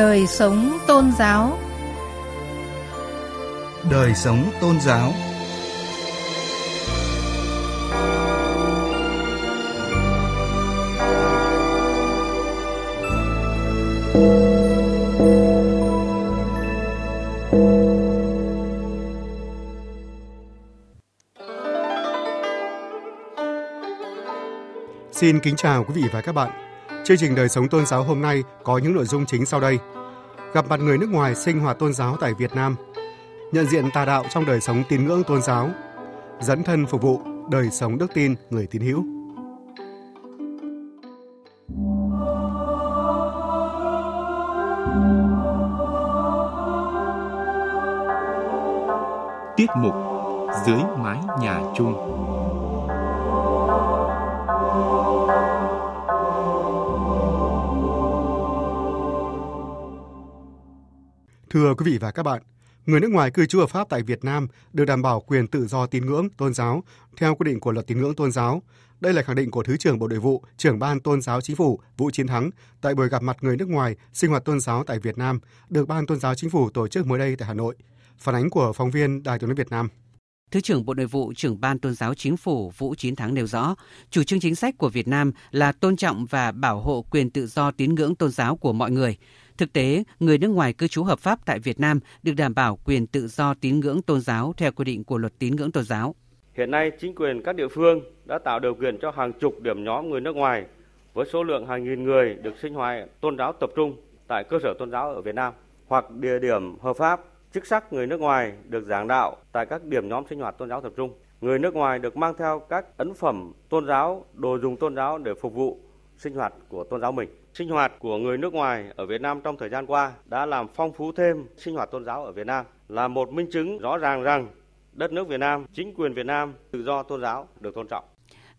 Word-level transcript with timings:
Đời 0.00 0.26
sống 0.26 0.78
tôn 0.86 1.12
giáo 1.18 1.58
Đời 3.90 4.14
sống 4.14 4.50
tôn 4.60 4.80
giáo 4.80 5.12
Xin 25.12 25.40
kính 25.40 25.56
chào 25.56 25.84
quý 25.84 25.94
vị 25.94 26.02
và 26.12 26.20
các 26.20 26.32
bạn. 26.32 26.50
Chương 27.04 27.16
trình 27.16 27.34
đời 27.34 27.48
sống 27.48 27.68
tôn 27.68 27.86
giáo 27.86 28.04
hôm 28.04 28.22
nay 28.22 28.42
có 28.64 28.78
những 28.78 28.94
nội 28.94 29.04
dung 29.04 29.26
chính 29.26 29.46
sau 29.46 29.60
đây. 29.60 29.78
Gặp 30.54 30.68
mặt 30.68 30.80
người 30.80 30.98
nước 30.98 31.10
ngoài 31.10 31.34
sinh 31.34 31.60
hoạt 31.60 31.78
tôn 31.78 31.92
giáo 31.92 32.16
tại 32.20 32.34
Việt 32.34 32.54
Nam. 32.54 32.76
Nhận 33.52 33.66
diện 33.66 33.90
tà 33.94 34.04
đạo 34.04 34.24
trong 34.30 34.46
đời 34.46 34.60
sống 34.60 34.82
tín 34.88 35.06
ngưỡng 35.06 35.22
tôn 35.24 35.42
giáo. 35.42 35.70
Dẫn 36.40 36.62
thân 36.62 36.86
phục 36.86 37.02
vụ 37.02 37.20
đời 37.50 37.70
sống 37.70 37.98
đức 37.98 38.14
tin 38.14 38.34
người 38.50 38.66
tín 38.66 38.82
hữu. 38.82 39.04
Tiết 49.56 49.70
mục 49.76 49.94
Dưới 50.66 50.80
mái 50.98 51.18
nhà 51.40 51.60
chung 51.76 51.94
Thưa 61.50 61.74
quý 61.74 61.92
vị 61.92 61.98
và 61.98 62.10
các 62.10 62.22
bạn, 62.22 62.42
người 62.86 63.00
nước 63.00 63.10
ngoài 63.10 63.30
cư 63.30 63.46
trú 63.46 63.60
ở 63.60 63.66
pháp 63.66 63.88
tại 63.88 64.02
Việt 64.02 64.24
Nam 64.24 64.48
được 64.72 64.84
đảm 64.84 65.02
bảo 65.02 65.20
quyền 65.20 65.46
tự 65.46 65.66
do 65.66 65.86
tín 65.86 66.06
ngưỡng 66.06 66.30
tôn 66.30 66.54
giáo 66.54 66.84
theo 67.16 67.34
quy 67.34 67.44
định 67.44 67.60
của 67.60 67.72
Luật 67.72 67.86
Tín 67.86 68.00
ngưỡng 68.00 68.14
tôn 68.14 68.32
giáo. 68.32 68.62
Đây 69.00 69.12
là 69.12 69.22
khẳng 69.22 69.36
định 69.36 69.50
của 69.50 69.62
Thứ 69.62 69.76
trưởng 69.76 69.98
Bộ 69.98 70.08
Nội 70.08 70.18
vụ, 70.18 70.44
trưởng 70.56 70.78
ban 70.78 71.00
tôn 71.00 71.20
giáo 71.22 71.40
chính 71.40 71.56
phủ 71.56 71.80
Vũ 71.96 72.10
Chiến 72.10 72.26
Thắng 72.26 72.50
tại 72.80 72.94
buổi 72.94 73.08
gặp 73.08 73.22
mặt 73.22 73.36
người 73.40 73.56
nước 73.56 73.68
ngoài 73.68 73.96
sinh 74.12 74.30
hoạt 74.30 74.44
tôn 74.44 74.60
giáo 74.60 74.84
tại 74.84 74.98
Việt 74.98 75.18
Nam 75.18 75.40
được 75.68 75.88
Ban 75.88 76.06
tôn 76.06 76.20
giáo 76.20 76.34
chính 76.34 76.50
phủ 76.50 76.70
tổ 76.70 76.88
chức 76.88 77.06
mới 77.06 77.18
đây 77.18 77.36
tại 77.36 77.48
Hà 77.48 77.54
Nội. 77.54 77.76
Phản 78.18 78.34
ánh 78.34 78.50
của 78.50 78.72
phóng 78.72 78.90
viên 78.90 79.22
Đài 79.22 79.38
tiếng 79.38 79.48
nói 79.48 79.54
Việt 79.54 79.70
Nam. 79.70 79.88
Thứ 80.50 80.60
trưởng 80.60 80.84
Bộ 80.86 80.94
Nội 80.94 81.06
vụ, 81.06 81.32
trưởng 81.36 81.60
ban 81.60 81.78
tôn 81.78 81.94
giáo 81.94 82.14
chính 82.14 82.36
phủ 82.36 82.72
Vũ 82.78 82.94
Chiến 82.94 83.16
Thắng 83.16 83.34
nêu 83.34 83.46
rõ, 83.46 83.74
chủ 84.10 84.22
trương 84.22 84.40
chính 84.40 84.54
sách 84.54 84.74
của 84.78 84.88
Việt 84.88 85.08
Nam 85.08 85.32
là 85.50 85.72
tôn 85.72 85.96
trọng 85.96 86.26
và 86.30 86.52
bảo 86.52 86.80
hộ 86.80 87.04
quyền 87.10 87.30
tự 87.30 87.46
do 87.46 87.70
tín 87.70 87.94
ngưỡng 87.94 88.14
tôn 88.14 88.30
giáo 88.30 88.56
của 88.56 88.72
mọi 88.72 88.90
người. 88.90 89.16
Thực 89.58 89.72
tế, 89.72 90.04
người 90.20 90.38
nước 90.38 90.48
ngoài 90.48 90.72
cư 90.72 90.88
trú 90.88 91.04
hợp 91.04 91.18
pháp 91.18 91.38
tại 91.46 91.58
Việt 91.58 91.80
Nam 91.80 92.00
được 92.22 92.32
đảm 92.36 92.54
bảo 92.54 92.78
quyền 92.84 93.06
tự 93.06 93.28
do 93.28 93.54
tín 93.54 93.80
ngưỡng 93.80 94.02
tôn 94.02 94.20
giáo 94.20 94.54
theo 94.56 94.72
quy 94.72 94.84
định 94.84 95.04
của 95.04 95.18
luật 95.18 95.38
tín 95.38 95.56
ngưỡng 95.56 95.72
tôn 95.72 95.84
giáo. 95.84 96.14
Hiện 96.54 96.70
nay, 96.70 96.90
chính 97.00 97.14
quyền 97.14 97.42
các 97.42 97.56
địa 97.56 97.68
phương 97.68 98.00
đã 98.24 98.38
tạo 98.38 98.58
điều 98.58 98.74
kiện 98.74 98.98
cho 99.02 99.10
hàng 99.10 99.32
chục 99.32 99.60
điểm 99.60 99.84
nhóm 99.84 100.10
người 100.10 100.20
nước 100.20 100.36
ngoài 100.36 100.64
với 101.14 101.26
số 101.32 101.42
lượng 101.42 101.66
hàng 101.66 101.84
nghìn 101.84 102.04
người 102.04 102.34
được 102.34 102.54
sinh 102.62 102.74
hoạt 102.74 103.20
tôn 103.20 103.38
giáo 103.38 103.52
tập 103.52 103.70
trung 103.76 103.96
tại 104.28 104.44
cơ 104.44 104.58
sở 104.62 104.74
tôn 104.78 104.90
giáo 104.90 105.14
ở 105.14 105.20
Việt 105.20 105.34
Nam 105.34 105.54
hoặc 105.86 106.10
địa 106.10 106.38
điểm 106.38 106.78
hợp 106.78 106.96
pháp 106.96 107.20
chức 107.54 107.66
sắc 107.66 107.92
người 107.92 108.06
nước 108.06 108.20
ngoài 108.20 108.52
được 108.68 108.84
giảng 108.86 109.08
đạo 109.08 109.36
tại 109.52 109.66
các 109.66 109.84
điểm 109.84 110.08
nhóm 110.08 110.24
sinh 110.30 110.40
hoạt 110.40 110.58
tôn 110.58 110.68
giáo 110.68 110.80
tập 110.80 110.92
trung. 110.96 111.12
Người 111.40 111.58
nước 111.58 111.74
ngoài 111.74 111.98
được 111.98 112.16
mang 112.16 112.34
theo 112.38 112.58
các 112.58 112.96
ấn 112.96 113.14
phẩm 113.14 113.52
tôn 113.68 113.86
giáo, 113.86 114.24
đồ 114.34 114.58
dùng 114.58 114.76
tôn 114.76 114.96
giáo 114.96 115.18
để 115.18 115.34
phục 115.34 115.54
vụ 115.54 115.78
sinh 116.16 116.34
hoạt 116.34 116.52
của 116.68 116.84
tôn 116.84 117.00
giáo 117.00 117.12
mình. 117.12 117.28
Sinh 117.54 117.68
hoạt 117.68 117.92
của 117.98 118.16
người 118.18 118.38
nước 118.38 118.54
ngoài 118.54 118.84
ở 118.96 119.06
Việt 119.06 119.20
Nam 119.20 119.40
trong 119.40 119.56
thời 119.56 119.68
gian 119.68 119.86
qua 119.86 120.12
đã 120.24 120.46
làm 120.46 120.68
phong 120.74 120.92
phú 120.92 121.12
thêm 121.12 121.46
sinh 121.56 121.74
hoạt 121.74 121.90
tôn 121.90 122.04
giáo 122.04 122.24
ở 122.24 122.32
Việt 122.32 122.46
Nam, 122.46 122.64
là 122.88 123.08
một 123.08 123.32
minh 123.32 123.50
chứng 123.52 123.78
rõ 123.78 123.98
ràng 123.98 124.22
rằng 124.22 124.48
đất 124.92 125.12
nước 125.12 125.28
Việt 125.28 125.40
Nam, 125.40 125.66
chính 125.72 125.94
quyền 125.94 126.14
Việt 126.14 126.26
Nam 126.26 126.54
tự 126.70 126.82
do 126.82 127.02
tôn 127.02 127.20
giáo 127.20 127.48
được 127.60 127.74
tôn 127.74 127.86
trọng. 127.88 128.04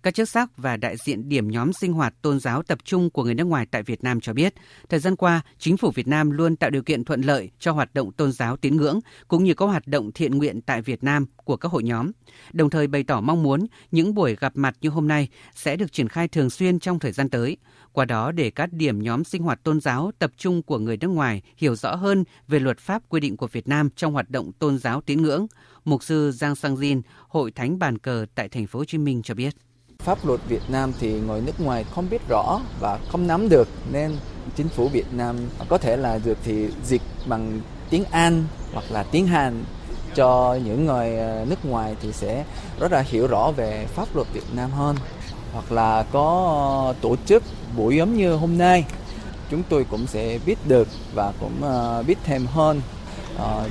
Các 0.03 0.13
chức 0.13 0.29
sắc 0.29 0.57
và 0.57 0.77
đại 0.77 0.95
diện 1.05 1.29
điểm 1.29 1.47
nhóm 1.47 1.73
sinh 1.73 1.93
hoạt 1.93 2.21
tôn 2.21 2.39
giáo 2.39 2.63
tập 2.63 2.79
trung 2.83 3.09
của 3.09 3.23
người 3.23 3.35
nước 3.35 3.43
ngoài 3.43 3.65
tại 3.71 3.83
Việt 3.83 4.03
Nam 4.03 4.21
cho 4.21 4.33
biết, 4.33 4.53
thời 4.89 4.99
gian 4.99 5.15
qua, 5.15 5.41
chính 5.57 5.77
phủ 5.77 5.91
Việt 5.91 6.07
Nam 6.07 6.31
luôn 6.31 6.55
tạo 6.55 6.69
điều 6.69 6.83
kiện 6.83 7.03
thuận 7.03 7.21
lợi 7.21 7.49
cho 7.59 7.71
hoạt 7.71 7.93
động 7.93 8.11
tôn 8.11 8.31
giáo 8.31 8.57
tín 8.57 8.77
ngưỡng 8.77 8.99
cũng 9.27 9.43
như 9.43 9.53
các 9.53 9.65
hoạt 9.65 9.87
động 9.87 10.11
thiện 10.11 10.37
nguyện 10.37 10.61
tại 10.61 10.81
Việt 10.81 11.03
Nam 11.03 11.25
của 11.35 11.57
các 11.57 11.71
hội 11.71 11.83
nhóm. 11.83 12.11
Đồng 12.53 12.69
thời 12.69 12.87
bày 12.87 13.03
tỏ 13.03 13.21
mong 13.21 13.43
muốn 13.43 13.65
những 13.91 14.13
buổi 14.13 14.35
gặp 14.35 14.51
mặt 14.55 14.75
như 14.81 14.89
hôm 14.89 15.07
nay 15.07 15.27
sẽ 15.55 15.75
được 15.75 15.91
triển 15.91 16.07
khai 16.07 16.27
thường 16.27 16.49
xuyên 16.49 16.79
trong 16.79 16.99
thời 16.99 17.11
gian 17.11 17.29
tới. 17.29 17.57
Qua 17.91 18.05
đó 18.05 18.31
để 18.31 18.51
các 18.51 18.73
điểm 18.73 19.03
nhóm 19.03 19.23
sinh 19.23 19.43
hoạt 19.43 19.63
tôn 19.63 19.81
giáo 19.81 20.11
tập 20.19 20.31
trung 20.37 20.63
của 20.63 20.77
người 20.79 20.97
nước 20.97 21.07
ngoài 21.07 21.41
hiểu 21.57 21.75
rõ 21.75 21.95
hơn 21.95 22.23
về 22.47 22.59
luật 22.59 22.79
pháp 22.79 23.01
quy 23.09 23.19
định 23.19 23.37
của 23.37 23.47
Việt 23.47 23.67
Nam 23.67 23.89
trong 23.95 24.13
hoạt 24.13 24.29
động 24.29 24.51
tôn 24.51 24.77
giáo 24.77 25.01
tín 25.01 25.21
ngưỡng, 25.21 25.47
Mục 25.85 26.03
sư 26.03 26.31
Giang 26.31 26.55
Sang 26.55 26.75
Jin, 26.75 27.01
Hội 27.27 27.51
Thánh 27.51 27.79
Bàn 27.79 27.97
Cờ 27.97 28.25
tại 28.35 28.49
thành 28.49 28.67
phố 28.67 28.79
Hồ 28.79 28.85
Chí 28.85 28.97
Minh 28.97 29.21
cho 29.23 29.33
biết. 29.33 29.55
Pháp 30.03 30.25
luật 30.25 30.39
Việt 30.47 30.61
Nam 30.67 30.93
thì 30.99 31.19
người 31.19 31.41
nước 31.41 31.59
ngoài 31.59 31.85
không 31.95 32.09
biết 32.09 32.21
rõ 32.29 32.59
và 32.79 32.99
không 33.11 33.27
nắm 33.27 33.49
được, 33.49 33.67
nên 33.91 34.11
chính 34.55 34.69
phủ 34.69 34.87
Việt 34.87 35.13
Nam 35.13 35.35
có 35.69 35.77
thể 35.77 35.97
là 35.97 36.19
được 36.23 36.37
thì 36.43 36.67
dịch 36.85 37.01
bằng 37.25 37.61
tiếng 37.89 38.03
Anh 38.11 38.43
hoặc 38.73 38.85
là 38.89 39.03
tiếng 39.03 39.27
Hàn 39.27 39.63
cho 40.15 40.57
những 40.65 40.85
người 40.85 41.17
ờ, 41.17 41.45
nước 41.49 41.65
ngoài 41.65 41.95
thì 42.01 42.11
sẽ 42.13 42.43
rất 42.79 42.91
là 42.91 42.99
hiểu 43.01 43.27
rõ 43.27 43.51
về 43.51 43.85
pháp 43.95 44.15
luật 44.15 44.27
Việt 44.33 44.45
Nam 44.55 44.71
hơn. 44.71 44.95
Hoặc 45.53 45.71
là 45.71 46.05
có 46.11 46.55
ờ, 46.87 46.93
tổ 47.01 47.15
chức 47.25 47.43
buổi 47.77 47.95
giống 47.95 48.13
như 48.17 48.35
hôm 48.35 48.57
nay, 48.57 48.85
chúng 49.51 49.63
tôi 49.69 49.85
cũng 49.89 50.07
sẽ 50.07 50.39
biết 50.45 50.57
được 50.67 50.87
và 51.13 51.33
cũng 51.39 51.61
ờ, 51.61 52.03
biết 52.07 52.17
thêm 52.23 52.45
hơn. 52.45 52.81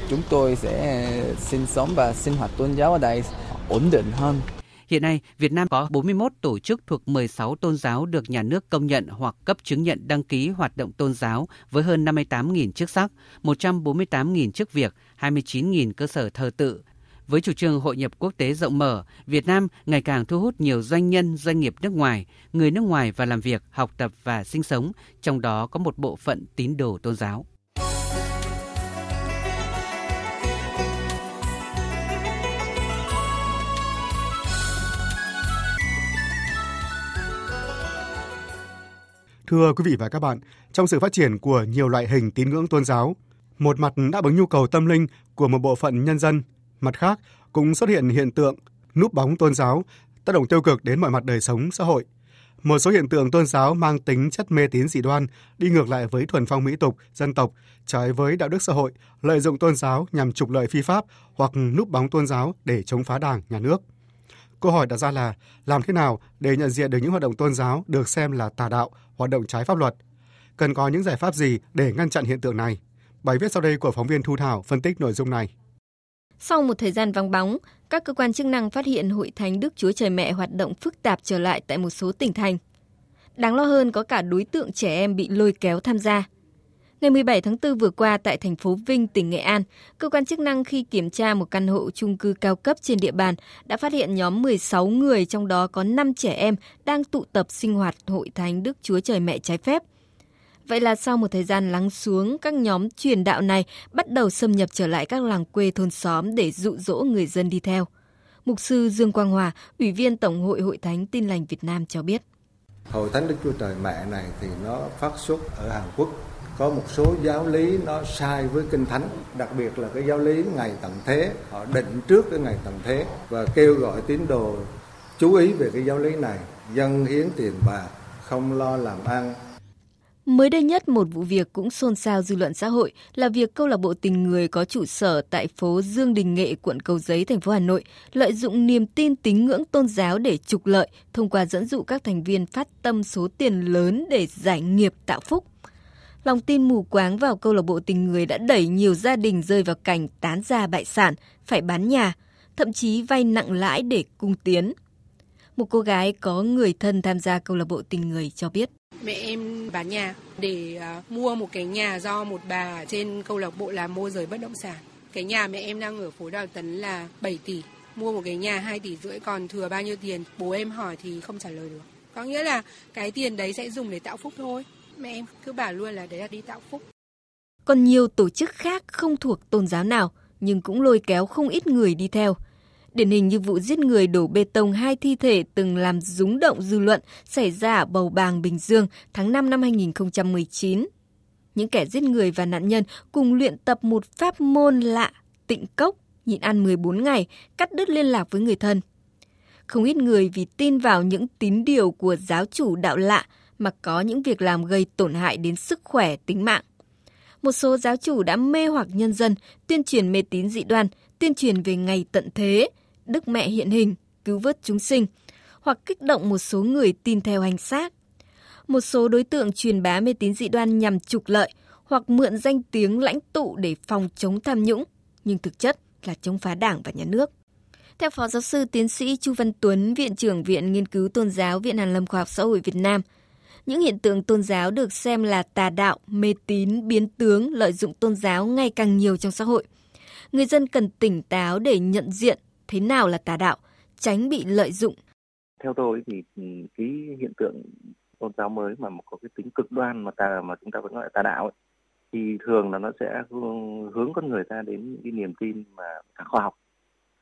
Chúng 0.09 0.23
tôi 0.29 0.57
sẽ 0.57 1.07
sinh 1.39 1.67
sống 1.67 1.93
và 1.95 2.13
sinh 2.13 2.37
hoạt 2.37 2.51
tôn 2.57 2.73
giáo 2.73 2.93
ở 2.93 2.99
đây 2.99 3.23
ổn 3.69 3.91
định 3.91 4.13
hơn. 4.13 4.41
Hiện 4.91 5.03
nay, 5.03 5.21
Việt 5.39 5.53
Nam 5.53 5.69
có 5.69 5.89
41 5.91 6.33
tổ 6.41 6.59
chức 6.59 6.87
thuộc 6.87 7.09
16 7.09 7.57
tôn 7.57 7.77
giáo 7.77 8.07
được 8.07 8.31
nhà 8.31 8.43
nước 8.43 8.71
công 8.71 8.87
nhận 8.87 9.07
hoặc 9.09 9.35
cấp 9.45 9.57
chứng 9.63 9.83
nhận 9.83 10.09
đăng 10.09 10.23
ký 10.23 10.49
hoạt 10.49 10.77
động 10.77 10.93
tôn 10.93 11.15
giáo 11.15 11.49
với 11.71 11.83
hơn 11.83 12.05
58.000 12.05 12.73
chức 12.73 12.91
sắc, 12.91 13.13
148.000 13.43 14.51
chức 14.51 14.73
việc, 14.73 14.95
29.000 15.21 15.93
cơ 15.93 16.07
sở 16.07 16.31
thờ 16.31 16.51
tự. 16.57 16.83
Với 17.27 17.41
chủ 17.41 17.53
trương 17.53 17.81
hội 17.81 17.97
nhập 17.97 18.13
quốc 18.19 18.35
tế 18.37 18.55
rộng 18.55 18.79
mở, 18.79 19.05
Việt 19.27 19.47
Nam 19.47 19.69
ngày 19.87 20.03
càng 20.03 20.25
thu 20.25 20.41
hút 20.41 20.61
nhiều 20.61 20.83
doanh 20.83 21.11
nhân, 21.11 21.37
doanh 21.37 21.61
nghiệp 21.61 21.75
nước 21.83 21.93
ngoài, 21.93 22.27
người 22.53 22.71
nước 22.71 22.83
ngoài 22.83 23.13
và 23.13 23.25
làm 23.25 23.41
việc, 23.41 23.63
học 23.71 23.93
tập 23.97 24.13
và 24.25 24.45
sinh 24.45 24.63
sống, 24.63 24.93
trong 25.23 25.41
đó 25.41 25.67
có 25.67 25.79
một 25.79 25.99
bộ 25.99 26.17
phận 26.17 26.45
tín 26.57 26.77
đồ 26.77 26.99
tôn 26.99 27.17
giáo. 27.17 27.47
Thưa 39.51 39.73
quý 39.73 39.85
vị 39.87 39.97
và 39.97 40.09
các 40.09 40.19
bạn, 40.19 40.41
trong 40.73 40.87
sự 40.87 41.01
phát 41.01 41.13
triển 41.13 41.39
của 41.39 41.63
nhiều 41.63 41.89
loại 41.89 42.09
hình 42.09 42.31
tín 42.31 42.51
ngưỡng 42.51 42.67
tôn 42.67 42.85
giáo, 42.85 43.17
một 43.59 43.81
mặt 43.81 43.93
đáp 44.13 44.25
ứng 44.25 44.37
nhu 44.37 44.47
cầu 44.47 44.67
tâm 44.67 44.87
linh 44.87 45.07
của 45.35 45.49
một 45.49 45.59
bộ 45.59 45.75
phận 45.75 46.05
nhân 46.05 46.19
dân, 46.19 46.43
mặt 46.81 46.99
khác 46.99 47.19
cũng 47.53 47.75
xuất 47.75 47.89
hiện 47.89 48.09
hiện 48.09 48.31
tượng 48.31 48.55
núp 48.95 49.13
bóng 49.13 49.37
tôn 49.37 49.55
giáo 49.55 49.85
tác 50.25 50.33
động 50.33 50.47
tiêu 50.47 50.63
cực 50.63 50.85
đến 50.85 51.01
mọi 51.01 51.11
mặt 51.11 51.25
đời 51.25 51.41
sống 51.41 51.71
xã 51.71 51.85
hội. 51.85 52.05
Một 52.63 52.79
số 52.79 52.91
hiện 52.91 53.09
tượng 53.09 53.31
tôn 53.31 53.47
giáo 53.47 53.75
mang 53.75 53.99
tính 53.99 54.31
chất 54.31 54.51
mê 54.51 54.67
tín 54.67 54.89
dị 54.89 55.03
đoan, 55.03 55.27
đi 55.59 55.71
ngược 55.71 55.89
lại 55.89 56.07
với 56.07 56.27
thuần 56.27 56.47
phong 56.47 56.65
mỹ 56.65 56.77
tục, 56.77 56.97
dân 57.15 57.35
tộc, 57.35 57.53
trái 57.87 58.13
với 58.13 58.37
đạo 58.37 58.49
đức 58.49 58.63
xã 58.63 58.73
hội, 58.73 58.93
lợi 59.23 59.41
dụng 59.41 59.59
tôn 59.59 59.77
giáo 59.77 60.07
nhằm 60.13 60.33
trục 60.33 60.51
lợi 60.51 60.67
phi 60.67 60.83
pháp 60.83 61.05
hoặc 61.35 61.51
núp 61.57 61.89
bóng 61.89 62.11
tôn 62.11 62.27
giáo 62.27 62.55
để 62.65 62.83
chống 62.83 63.05
phá 63.05 63.19
đảng, 63.19 63.43
nhà 63.49 63.61
nước. 63.61 63.83
Câu 64.61 64.73
hỏi 64.73 64.87
đặt 64.87 64.97
ra 64.97 65.11
là 65.11 65.35
làm 65.67 65.83
thế 65.83 65.93
nào 65.93 66.21
để 66.41 66.57
nhận 66.57 66.71
diện 66.71 66.91
được 66.91 66.99
những 66.99 67.11
hoạt 67.11 67.23
động 67.23 67.37
tôn 67.37 67.55
giáo 67.55 67.85
được 67.87 68.09
xem 68.09 68.33
là 68.33 68.49
tà 68.49 68.69
đạo, 68.69 68.91
hoạt 69.17 69.31
động 69.31 69.47
trái 69.47 69.65
pháp 69.65 69.79
luật? 69.79 69.95
Cần 70.57 70.75
có 70.75 70.89
những 70.89 71.03
giải 71.03 71.17
pháp 71.17 71.35
gì 71.35 71.59
để 71.75 71.93
ngăn 71.93 72.11
chặn 72.11 72.25
hiện 72.25 72.41
tượng 72.41 72.57
này? 72.57 72.81
Bài 73.23 73.39
viết 73.41 73.53
sau 73.53 73.61
đây 73.61 73.77
của 73.77 73.91
phóng 73.91 74.07
viên 74.07 74.23
Thu 74.23 74.37
Thảo 74.37 74.63
phân 74.63 74.83
tích 74.83 75.01
nội 75.01 75.13
dung 75.13 75.31
này. 75.31 75.55
Sau 76.39 76.63
một 76.63 76.79
thời 76.79 76.93
gian 76.93 77.13
vắng 77.13 77.31
bóng, 77.31 77.57
các 77.91 78.05
cơ 78.05 78.13
quan 78.13 78.33
chức 78.33 78.47
năng 78.47 78.71
phát 78.71 78.87
hiện 78.87 79.11
Hội 79.11 79.33
Thánh 79.37 79.61
Đức 79.61 79.73
Chúa 79.77 79.93
Trời 79.93 80.11
Mẹ 80.11 80.33
hoạt 80.33 80.53
động 80.53 80.75
phức 80.75 81.03
tạp 81.03 81.19
trở 81.23 81.39
lại 81.39 81.61
tại 81.67 81.79
một 81.79 81.91
số 81.91 82.13
tỉnh 82.13 82.33
thành. 82.33 82.59
Đáng 83.37 83.55
lo 83.55 83.65
hơn 83.65 83.93
có 83.93 84.03
cả 84.03 84.23
đối 84.23 84.45
tượng 84.45 84.73
trẻ 84.73 84.89
em 84.89 85.17
bị 85.17 85.29
lôi 85.29 85.53
kéo 85.53 85.81
tham 85.81 85.99
gia– 85.99 86.25
Ngày 87.01 87.11
17 87.11 87.41
tháng 87.41 87.57
4 87.63 87.79
vừa 87.79 87.91
qua 87.91 88.19
tại 88.19 88.37
thành 88.37 88.57
phố 88.57 88.79
Vinh, 88.87 89.07
tỉnh 89.07 89.31
Nghệ 89.31 89.39
An, 89.39 89.63
cơ 89.99 90.09
quan 90.09 90.25
chức 90.25 90.39
năng 90.39 90.65
khi 90.65 90.83
kiểm 90.83 91.11
tra 91.11 91.35
một 91.35 91.51
căn 91.51 91.67
hộ 91.67 91.91
chung 91.91 92.17
cư 92.17 92.35
cao 92.41 92.57
cấp 92.57 92.77
trên 92.81 92.99
địa 92.99 93.11
bàn 93.11 93.35
đã 93.65 93.77
phát 93.77 93.93
hiện 93.93 94.15
nhóm 94.15 94.43
16 94.43 94.87
người 94.87 95.25
trong 95.25 95.49
đó 95.49 95.67
có 95.67 95.85
5 95.85 96.15
trẻ 96.15 96.33
em 96.33 96.57
đang 96.85 97.05
tụ 97.05 97.25
tập 97.33 97.47
sinh 97.49 97.75
hoạt 97.75 97.95
hội 98.07 98.31
thánh 98.35 98.63
Đức 98.63 98.77
Chúa 98.83 99.01
Trời 99.01 99.21
Mẹ 99.21 99.39
trái 99.39 99.59
phép. 99.59 99.83
Vậy 100.67 100.81
là 100.81 100.95
sau 100.95 101.17
một 101.17 101.31
thời 101.31 101.45
gian 101.45 101.73
lắng 101.73 101.91
xuống, 101.91 102.39
các 102.39 102.55
nhóm 102.55 102.91
truyền 102.91 103.25
đạo 103.25 103.41
này 103.41 103.65
bắt 103.93 104.09
đầu 104.09 104.31
xâm 104.31 104.53
nhập 104.53 104.69
trở 104.73 104.87
lại 104.87 105.07
các 105.07 105.23
làng 105.23 105.45
quê 105.45 105.71
thôn 105.71 105.91
xóm 105.91 106.35
để 106.35 106.51
dụ 106.51 106.77
dỗ 106.77 107.03
người 107.03 107.27
dân 107.27 107.51
đi 107.51 107.61
theo. 107.61 107.85
Mục 108.45 108.61
sư 108.61 108.89
Dương 108.89 109.13
Quang 109.13 109.31
Hòa, 109.31 109.53
Ủy 109.79 109.93
viên 109.93 110.17
Tổng 110.17 110.43
hội 110.43 110.61
Hội 110.61 110.79
Thánh 110.79 111.07
Tin 111.07 111.29
Lành 111.29 111.45
Việt 111.45 111.65
Nam 111.65 111.87
cho 111.87 112.03
biết. 112.03 112.23
Hội 112.91 113.11
Thánh 113.13 113.29
Đức 113.29 113.37
Chúa 113.45 113.53
Trời 113.53 113.75
Mẹ 113.83 114.05
này 114.11 114.25
thì 114.41 114.49
nó 114.65 114.81
phát 114.99 115.13
xuất 115.19 115.39
ở 115.57 115.69
Hàn 115.69 115.83
Quốc 115.97 116.09
có 116.61 116.71
một 116.71 116.83
số 116.89 117.15
giáo 117.23 117.47
lý 117.47 117.79
nó 117.87 118.05
sai 118.05 118.47
với 118.47 118.65
kinh 118.71 118.87
thánh 118.87 119.09
đặc 119.39 119.49
biệt 119.59 119.79
là 119.79 119.89
cái 119.95 120.03
giáo 120.09 120.19
lý 120.19 120.45
ngày 120.57 120.73
tận 120.83 120.93
thế. 121.05 121.33
Họ 121.51 121.65
định 121.65 122.01
trước 122.09 122.27
cái 122.31 122.41
ngày 122.41 122.57
tận 122.65 122.75
thế 122.85 123.07
và 123.29 123.47
kêu 123.55 123.75
gọi 123.75 124.01
tín 124.07 124.27
đồ 124.29 124.57
chú 125.19 125.35
ý 125.35 125.53
về 125.53 125.71
cái 125.73 125.85
giáo 125.85 125.99
lý 125.99 126.17
này. 126.17 126.39
Dân 126.75 127.07
hiến 127.07 127.29
tiền 127.37 127.53
bạc 127.67 127.89
không 128.23 128.53
lo 128.59 128.77
làm 128.77 129.05
ăn. 129.05 129.35
Mới 130.27 130.51
đây 130.51 130.63
nhất, 130.63 130.89
một 130.89 131.07
vụ 131.13 131.23
việc 131.23 131.53
cũng 131.53 131.71
xôn 131.71 131.97
xao 131.97 132.23
dư 132.23 132.37
luận 132.37 132.55
xã 132.55 132.69
hội 132.69 132.93
là 133.15 133.29
việc 133.29 133.55
câu 133.55 133.67
lạc 133.67 133.77
bộ 133.77 133.95
tình 133.95 134.23
người 134.23 134.49
có 134.49 134.65
trụ 134.65 134.85
sở 134.85 135.21
tại 135.21 135.49
phố 135.57 135.83
Dương 135.83 136.15
Đình 136.15 136.35
Nghệ, 136.35 136.55
quận 136.63 136.81
Cầu 136.81 136.99
Giấy, 136.99 137.25
thành 137.25 137.41
phố 137.41 137.53
Hà 137.53 137.59
Nội, 137.59 137.85
lợi 138.13 138.33
dụng 138.33 138.67
niềm 138.67 138.87
tin 138.87 139.17
tín 139.17 139.47
ngưỡng 139.47 139.65
tôn 139.65 139.89
giáo 139.89 140.19
để 140.19 140.37
trục 140.37 140.67
lợi 140.67 140.89
thông 141.13 141.29
qua 141.29 141.47
dẫn 141.47 141.67
dụ 141.67 141.83
các 141.83 142.05
thành 142.05 142.23
viên 142.23 142.47
phát 142.47 142.69
tâm 142.83 143.03
số 143.03 143.29
tiền 143.39 143.61
lớn 143.61 144.07
để 144.11 144.27
giải 144.27 144.61
nghiệp 144.61 144.95
tạo 145.07 145.21
phúc. 145.21 145.45
Lòng 146.25 146.41
tin 146.41 146.63
mù 146.63 146.83
quáng 146.83 147.17
vào 147.17 147.37
câu 147.37 147.55
lạc 147.55 147.63
bộ 147.63 147.81
tình 147.81 148.07
người 148.07 148.27
đã 148.27 148.39
đẩy 148.39 148.69
nhiều 148.69 148.95
gia 148.95 149.17
đình 149.17 149.43
rơi 149.43 149.63
vào 149.63 149.77
cảnh 149.85 150.09
tán 150.21 150.43
gia 150.43 150.67
bại 150.67 150.85
sản, 150.85 151.15
phải 151.45 151.61
bán 151.61 151.89
nhà, 151.89 152.13
thậm 152.57 152.73
chí 152.73 153.03
vay 153.03 153.25
nặng 153.25 153.53
lãi 153.53 153.83
để 153.83 154.05
cung 154.19 154.35
tiến. 154.35 154.73
Một 155.57 155.67
cô 155.71 155.81
gái 155.81 156.13
có 156.13 156.43
người 156.43 156.75
thân 156.81 157.03
tham 157.03 157.21
gia 157.21 157.39
câu 157.39 157.57
lạc 157.57 157.65
bộ 157.65 157.83
tình 157.83 158.09
người 158.09 158.31
cho 158.31 158.49
biết. 158.49 158.71
Mẹ 159.03 159.13
em 159.13 159.71
bán 159.73 159.89
nhà 159.89 160.15
để 160.39 160.77
à, 160.77 161.03
mua 161.09 161.35
một 161.35 161.49
cái 161.53 161.65
nhà 161.65 161.99
do 161.99 162.25
một 162.25 162.41
bà 162.49 162.85
trên 162.85 163.23
câu 163.23 163.39
lạc 163.39 163.59
bộ 163.59 163.71
là 163.71 163.87
môi 163.87 164.11
giới 164.11 164.27
bất 164.27 164.41
động 164.41 164.55
sản. 164.63 164.77
Cái 165.13 165.25
nhà 165.25 165.47
mẹ 165.47 165.61
em 165.61 165.81
đang 165.81 165.99
ở 165.99 166.11
phố 166.11 166.31
Đào 166.31 166.47
Tấn 166.47 166.77
là 166.77 167.09
7 167.21 167.39
tỷ, 167.45 167.63
mua 167.97 168.13
một 168.13 168.23
cái 168.25 168.37
nhà 168.37 168.59
2 168.59 168.79
tỷ 168.79 168.97
rưỡi 168.97 169.21
còn 169.21 169.49
thừa 169.49 169.69
bao 169.69 169.83
nhiêu 169.83 169.97
tiền? 169.97 170.25
Bố 170.39 170.51
em 170.51 170.71
hỏi 170.71 170.97
thì 171.03 171.21
không 171.21 171.39
trả 171.39 171.51
lời 171.51 171.69
được. 171.69 171.81
Có 172.15 172.25
nghĩa 172.25 172.43
là 172.43 172.63
cái 172.95 173.11
tiền 173.11 173.37
đấy 173.37 173.53
sẽ 173.53 173.71
dùng 173.71 173.91
để 173.91 173.99
tạo 173.99 174.17
phúc 174.17 174.33
thôi. 174.37 174.65
Mẹ 175.01 175.13
em 175.13 175.25
cứ 175.45 175.53
bảo 175.53 175.73
luôn 175.73 175.95
là 175.95 176.07
đấy 176.07 176.21
là 176.21 176.29
đi 176.29 176.41
tạo 176.41 176.61
phúc. 176.71 176.83
Còn 177.65 177.85
nhiều 177.85 178.09
tổ 178.09 178.29
chức 178.29 178.51
khác 178.51 178.85
không 178.87 179.17
thuộc 179.17 179.51
tôn 179.51 179.67
giáo 179.67 179.85
nào 179.85 180.13
nhưng 180.41 180.61
cũng 180.61 180.83
lôi 180.83 181.01
kéo 181.07 181.27
không 181.27 181.49
ít 181.49 181.67
người 181.67 181.95
đi 181.95 182.09
theo– 182.09 182.37
Điển 182.95 183.11
hình 183.11 183.29
như 183.29 183.41
vụ 183.41 183.59
giết 183.59 183.79
người 183.79 184.07
đổ 184.07 184.27
bê 184.27 184.45
tông 184.45 184.73
hai 184.73 184.97
thi 184.97 185.17
thể 185.17 185.45
từng 185.55 185.77
làm 185.77 186.01
rúng 186.01 186.39
động 186.39 186.63
dư 186.63 186.79
luận 186.79 187.01
xảy 187.25 187.51
ra 187.51 187.77
ở 187.77 187.85
Bầu 187.85 188.09
Bàng, 188.09 188.43
Bình 188.43 188.59
Dương 188.59 188.87
tháng 189.13 189.33
5 189.33 189.51
năm 189.51 189.63
2019. 189.63 190.89
Những 191.55 191.69
kẻ 191.69 191.87
giết 191.87 192.03
người 192.03 192.31
và 192.31 192.47
nạn 192.47 192.69
nhân 192.69 192.85
cùng 193.13 193.35
luyện 193.35 193.59
tập 193.59 193.85
một 193.85 194.05
pháp 194.19 194.41
môn 194.41 194.81
lạ, 194.81 195.13
tịnh 195.47 195.67
cốc, 195.77 195.97
nhịn 196.27 196.41
ăn 196.41 196.65
14 196.65 197.05
ngày, 197.05 197.27
cắt 197.57 197.73
đứt 197.73 197.89
liên 197.91 198.07
lạc 198.07 198.31
với 198.31 198.41
người 198.41 198.57
thân. 198.57 198.81
Không 199.67 199.85
ít 199.85 199.97
người 199.97 200.31
vì 200.35 200.45
tin 200.57 200.79
vào 200.79 201.03
những 201.03 201.27
tín 201.39 201.65
điều 201.65 201.91
của 201.91 202.17
giáo 202.17 202.45
chủ 202.45 202.77
đạo 202.77 202.97
lạ 202.97 203.27
mà 203.61 203.71
có 203.83 204.01
những 204.01 204.23
việc 204.23 204.43
làm 204.43 204.65
gây 204.65 204.87
tổn 204.97 205.15
hại 205.15 205.37
đến 205.37 205.57
sức 205.57 205.81
khỏe, 205.85 206.17
tính 206.17 206.45
mạng. 206.45 206.63
Một 207.43 207.53
số 207.53 207.77
giáo 207.77 207.97
chủ 207.97 208.23
đã 208.23 208.37
mê 208.37 208.67
hoặc 208.67 208.89
nhân 208.93 209.13
dân, 209.13 209.35
tuyên 209.67 209.85
truyền 209.85 210.13
mê 210.13 210.23
tín 210.23 210.49
dị 210.49 210.63
đoan, 210.63 210.87
tuyên 211.19 211.35
truyền 211.35 211.63
về 211.63 211.77
ngày 211.77 212.05
tận 212.13 212.29
thế, 212.35 212.69
Đức 213.07 213.29
Mẹ 213.29 213.49
hiện 213.49 213.71
hình, 213.71 213.95
cứu 214.25 214.39
vớt 214.39 214.59
chúng 214.63 214.79
sinh, 214.79 215.07
hoặc 215.61 215.79
kích 215.87 216.03
động 216.03 216.29
một 216.29 216.39
số 216.39 216.63
người 216.63 216.93
tin 216.93 217.21
theo 217.21 217.41
hành 217.41 217.59
xác. 217.59 217.93
Một 218.69 218.81
số 218.81 219.09
đối 219.09 219.25
tượng 219.25 219.53
truyền 219.53 219.83
bá 219.83 220.01
mê 220.01 220.13
tín 220.13 220.35
dị 220.35 220.49
đoan 220.49 220.79
nhằm 220.79 221.01
trục 221.01 221.23
lợi 221.27 221.53
hoặc 221.85 222.11
mượn 222.11 222.39
danh 222.39 222.63
tiếng 222.63 222.99
lãnh 222.99 223.19
tụ 223.33 223.57
để 223.57 223.77
phòng 223.87 224.09
chống 224.17 224.41
tham 224.41 224.63
nhũng, 224.63 224.85
nhưng 225.25 225.39
thực 225.39 225.59
chất 225.59 225.79
là 226.05 226.15
chống 226.23 226.39
phá 226.39 226.55
đảng 226.55 226.83
và 226.85 226.93
nhà 226.95 227.05
nước. 227.09 227.31
Theo 227.99 228.11
Phó 228.11 228.29
Giáo 228.29 228.43
sư 228.43 228.65
Tiến 228.65 228.89
sĩ 228.89 229.17
Chu 229.17 229.35
Văn 229.35 229.53
Tuấn, 229.61 229.95
Viện 229.95 230.17
trưởng 230.17 230.43
Viện 230.43 230.73
Nghiên 230.73 230.87
cứu 230.87 231.09
Tôn 231.09 231.31
giáo 231.31 231.59
Viện 231.59 231.79
Hàn 231.79 231.93
lâm 231.93 232.07
Khoa 232.07 232.21
học 232.21 232.29
Xã 232.29 232.43
hội 232.43 232.61
Việt 232.65 232.77
Nam, 232.77 233.03
những 233.67 233.81
hiện 233.81 233.99
tượng 233.99 234.23
tôn 234.23 234.43
giáo 234.43 234.71
được 234.71 234.93
xem 234.93 235.23
là 235.23 235.43
tà 235.43 235.71
đạo, 235.71 235.99
mê 236.07 236.35
tín, 236.47 236.89
biến 236.89 237.09
tướng, 237.09 237.53
lợi 237.53 237.73
dụng 237.73 237.95
tôn 237.95 238.15
giáo 238.15 238.47
ngày 238.47 238.71
càng 238.77 238.97
nhiều 238.97 239.17
trong 239.17 239.33
xã 239.33 239.45
hội. 239.45 239.65
Người 240.33 240.45
dân 240.45 240.67
cần 240.67 240.91
tỉnh 240.99 241.23
táo 241.23 241.59
để 241.59 241.79
nhận 241.79 242.11
diện 242.11 242.39
thế 242.69 242.81
nào 242.81 243.09
là 243.09 243.19
tà 243.19 243.37
đạo, 243.37 243.57
tránh 243.97 244.29
bị 244.29 244.45
lợi 244.45 244.73
dụng. 244.73 244.95
Theo 245.63 245.75
tôi 245.75 246.03
thì 246.07 246.23
cái 246.77 247.17
hiện 247.21 247.33
tượng 247.37 247.63
tôn 248.19 248.33
giáo 248.37 248.49
mới 248.49 248.75
mà 248.79 248.89
có 249.05 249.17
cái 249.23 249.29
tính 249.37 249.51
cực 249.51 249.73
đoan 249.73 250.05
mà 250.05 250.11
tà 250.11 250.41
mà 250.45 250.55
chúng 250.61 250.71
ta 250.71 250.81
vẫn 250.81 250.93
gọi 250.93 251.05
là 251.05 251.09
tà 251.15 251.23
đạo 251.23 251.45
ấy, 251.45 251.53
thì 252.13 252.39
thường 252.47 252.73
là 252.73 252.79
nó 252.79 252.91
sẽ 253.01 253.23
hướng 253.95 254.13
con 254.15 254.29
người 254.29 254.45
ta 254.49 254.63
đến 254.63 254.93
những 254.93 255.01
cái 255.03 255.13
niềm 255.13 255.33
tin 255.41 255.65
mà 255.77 255.85
cả 256.15 256.25
khoa 256.25 256.43
học 256.43 256.55